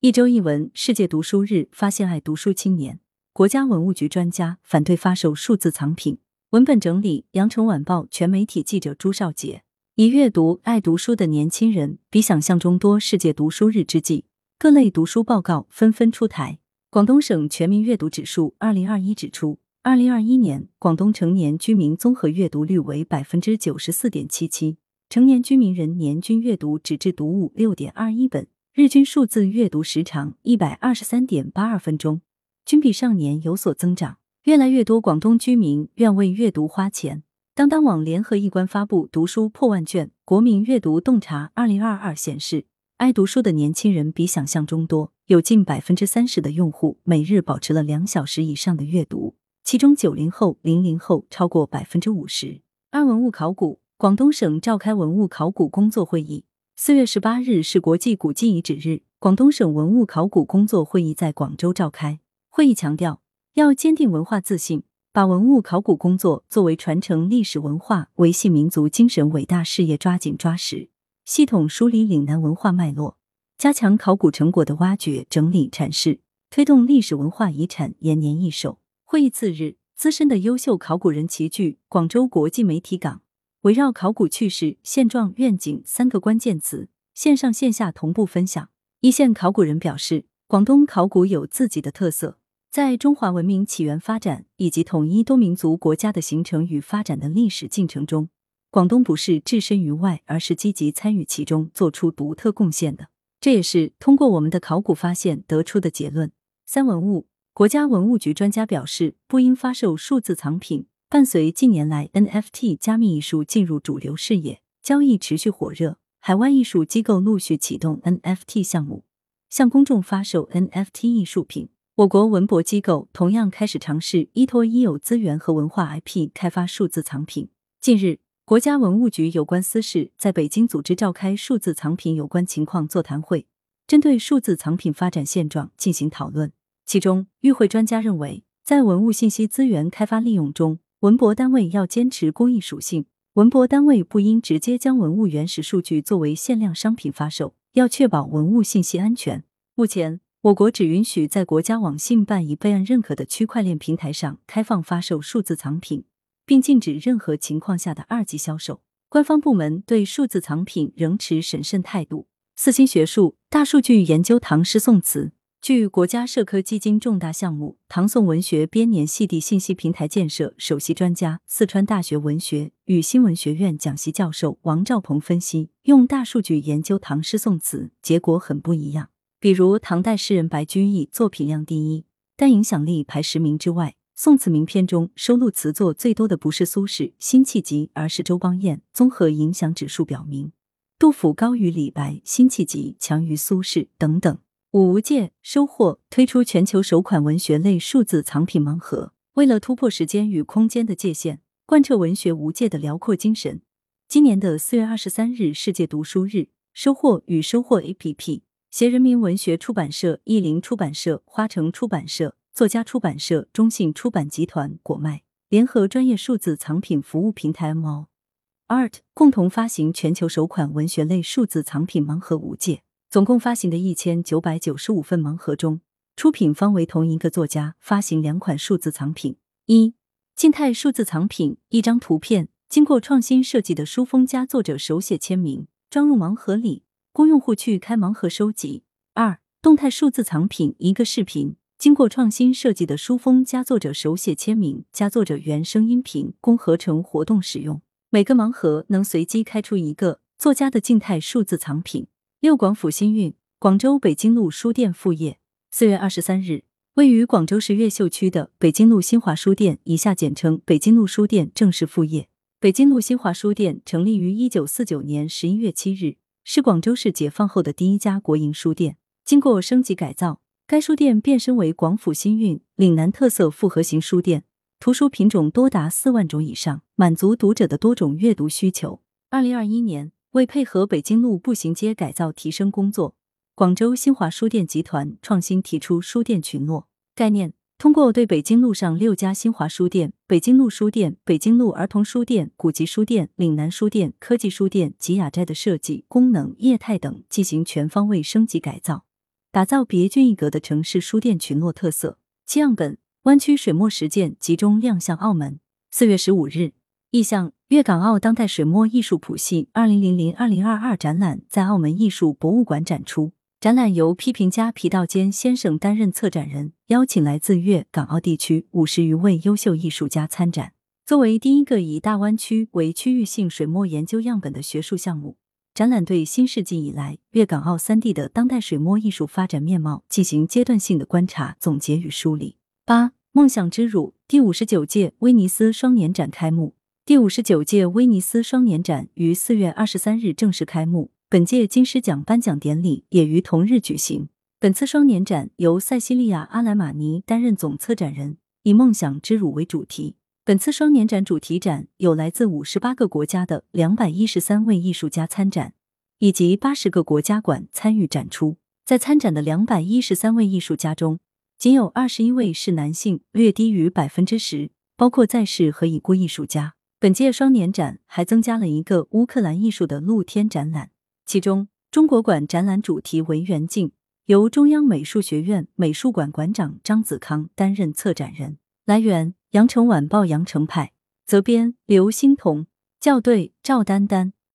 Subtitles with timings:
[0.00, 3.00] 一周一文，世界读书日，发现爱读书青年。
[3.32, 6.18] 国家文物局专家反对发售数字藏品。
[6.50, 9.64] 文本整理：羊城晚报全媒体记者朱少杰。
[9.96, 13.00] 以阅读爱读书的年轻人比想象中多。
[13.00, 14.26] 世界读书日之际，
[14.56, 16.60] 各类读书报告纷纷出台。
[16.90, 24.76] 广东省全民阅读指数二零二一指出，二零二一年广东成年居民综合阅读率为百分之九十四点七七，
[25.10, 28.46] 成年居民人年均阅读纸质读物六点二一本。
[28.78, 32.20] 日均数字阅读时长一百二十三点八二分钟，
[32.64, 34.18] 均比上年有所增长。
[34.44, 37.24] 越来越多广东居民愿为阅读花钱。
[37.56, 42.66] 当当网联合易观发布《读书破万卷：国民阅读洞察二零二二》显示，
[42.98, 52.60] 爱读书的年轻人比想象中多，有近百分之三十的用户每日保持了两小时以上的阅读，其中九零后、零零后超过百分之五十。
[52.92, 56.44] 二文物考古，广东省召开文物考古工作会议。
[56.80, 62.20] 四月十八日是国际古迹遗址日，广东省文物考古工作会议在广州召开。
[62.48, 63.20] 会议强调，
[63.54, 70.88] 要坚定文化自信，把文物考古工作作为传承历史文化、维系民族精神伟大事业抓紧抓实，
[71.24, 73.16] 系统梳理岭南文化脉络，
[73.58, 78.78] 加强考古成果的挖掘、整理、阐释，推动历史文化遗产延年益寿。
[79.04, 83.22] 会议次日，资深的优秀考古人齐聚广州国际媒体港。
[83.68, 88.70] 围绕考古趣事、现状、愿景三个关键词，线上线下同步分享。
[89.00, 92.38] 一线考古人表示，广东考古有自己的特色，
[92.70, 98.30] 在中华文明起源、发展以及统一多民族国家的形成与发展的历史进程中，
[98.70, 103.08] 广东不是置身于外，而是积极参与其中，做出独特贡献的。
[103.38, 106.32] 这也是通过我们的考古发现得出的结论。
[106.64, 110.86] 三文物，国家文物局专家表示，不应发售数字藏品。
[111.10, 119.04] 伴随近年来 NFT 加密艺术进入主流视野，交易持续火热，海外艺术机构陆续启动 NFT 项目，
[119.48, 121.70] 向公众发售 NFT 艺术品。
[121.94, 127.48] 我国文博机构同样开始尝试依托已有资源和文化 IP 开发数字藏品。
[127.80, 133.46] 近日，国家文物局有关司室在北京组织召开数字藏品有关情况座谈会，
[133.86, 136.52] 针对数字藏品发展现状进行讨论。
[136.84, 149.44] 其中，与会专家认为，在文物信息资源开发利用中，文博单位要坚持公益属性，文博单位不应直接将文物原始数据作为限量商品发售，要确保文物信息安全。
[149.76, 156.02] 目前，我国只允许在国家网信办已备案认可的区块链平台上开放发售数字藏品，
[156.44, 158.80] 并禁止任何情况下的二级销售。
[159.08, 162.26] 官方部门对数字藏品仍持审慎态度。
[162.56, 165.30] 四新学术大数据研究唐诗宋词。
[165.60, 179.10] 据国家社科基金重大项目唐宋文学编年系地信息平台建设首席专家、四川大学文学与新闻学院讲席教授王兆鹏分析，用大数据研究唐诗宋词，结果很不一样。
[179.40, 183.96] 比如，唐代诗人白居易作品量第一，但影响力排十名之外。
[184.14, 188.80] 宋词名篇中收录词作最多的不是苏轼《辛弃疾》，而是周邦彦。
[188.92, 190.52] 综合影响指数表明，
[190.98, 194.38] 杜甫高于李白，辛弃疾强于苏轼等等。
[194.78, 199.12] 五无界收获推出全球首款文学类数字藏品盲盒。
[199.32, 203.60] 为了突破时间与空间的界限，贯彻文学无界的辽阔精神，
[204.06, 218.06] 今年的四月二十三日世界读书日，收获与收获 APP 携人民文学出版社、译林出版社、花城出版社、作家出版社、中信出版集团、果麦联合专业数字藏品服务平台 MO
[218.68, 222.82] Art 共同发行全球首款文学类数字藏品盲盒无界。
[223.10, 225.80] 总共发行的一千九百九十五份盲盒中，
[226.14, 229.94] 出品方为同一个作家发行两款数字藏品：一
[230.36, 238.82] 静态数字藏品，一张图片经过创新设计的书封加作者手写签名，装入盲盒里，供用户去开盲盒收集；
[239.14, 247.80] 二动态数字藏品，一个视频经过创新设计的书封加作者手写签名加作者原声音频，供合成活动使用。
[248.10, 252.06] 每个盲盒能随机开出一个作家的静态数字藏品。
[252.40, 255.40] 六广府新韵，广州北京路书店副业。
[255.72, 256.62] 四月二十三日，
[256.94, 262.28] 位于广州市越秀区的北京路新华书店（以下简称北京路书店）正式复业。
[262.60, 268.98] 北京路新华书店成立于一九四九年十一月七日，是广州市解放后的第一家国营书店。
[269.24, 274.44] 经过升级改造，该书店变身为广府新韵岭南特色复合型书店，
[274.78, 279.00] 图书品种多达四万种以上，满足读者的多种阅读需求。
[279.28, 280.12] 二零二一年。
[280.38, 283.16] 为配合北京路步行街改造提升工作，
[283.56, 286.86] 广州新华书店集团创新提出书店群落
[287.16, 299.04] 概念，通过对北京路上六家新华书店、北京路书店、北京路儿童书店、古籍书店、岭南书店、科技书店及雅斋的设计、功能、业态等进行全方位升级改造，
[299.50, 302.18] 打造别具一格的城市书店群落特色。
[302.46, 305.58] 七样本湾区水墨实践集中亮相澳门。
[305.90, 306.74] 四月十五日，
[307.10, 313.32] 意向粤港澳当代水墨艺术谱系二零零零二零二二展览在澳门艺术博物馆展出。
[313.60, 320.72] 展览由批评家皮道坚先生担任策展人，邀请来自粤港澳地区五十余位优秀艺术家参展。
[321.04, 325.36] 作为第一个以大湾区为区域性水墨研究样本的学术项目，
[325.74, 332.56] 展览对新世纪以来粤港澳三地的当代水墨艺术发展面貌进行阶段性的观察、总结与梳理。
[332.86, 333.12] 八。
[333.32, 336.74] 梦想之乳第五十九届威尼斯双年展开幕。
[337.08, 344.28] 第五十九届威尼斯双年展于四月二十三日正式开幕，本届金狮奖颁奖典礼也于同日举行。
[344.60, 350.16] 本次双年展由塞西利亚·阿莱马尼担任总策展人，以“梦想之乳”为主题。
[350.44, 355.72] 本次双年展主题展有来自五十八个国家的两百一十三位艺术家参展，
[356.18, 358.58] 以及八十个国家馆参与展出。
[358.84, 361.18] 在参展的两百一十三位艺术家中，
[361.56, 366.74] 仅有二十一位是男性，略低于百分之十，包括在世和已故艺术家。
[367.00, 370.90] 本届双年展还增加了一个乌克兰艺术的露天展览，
[371.24, 373.92] 其中中国馆展览主题为“缘境”，
[374.26, 378.58] 由中央美术学院美术馆馆长张子康担任策展人。
[378.84, 380.92] 来源：羊城晚报羊城派，
[381.24, 382.66] 责编：刘欣彤，
[383.00, 384.32] 校对：赵丹丹。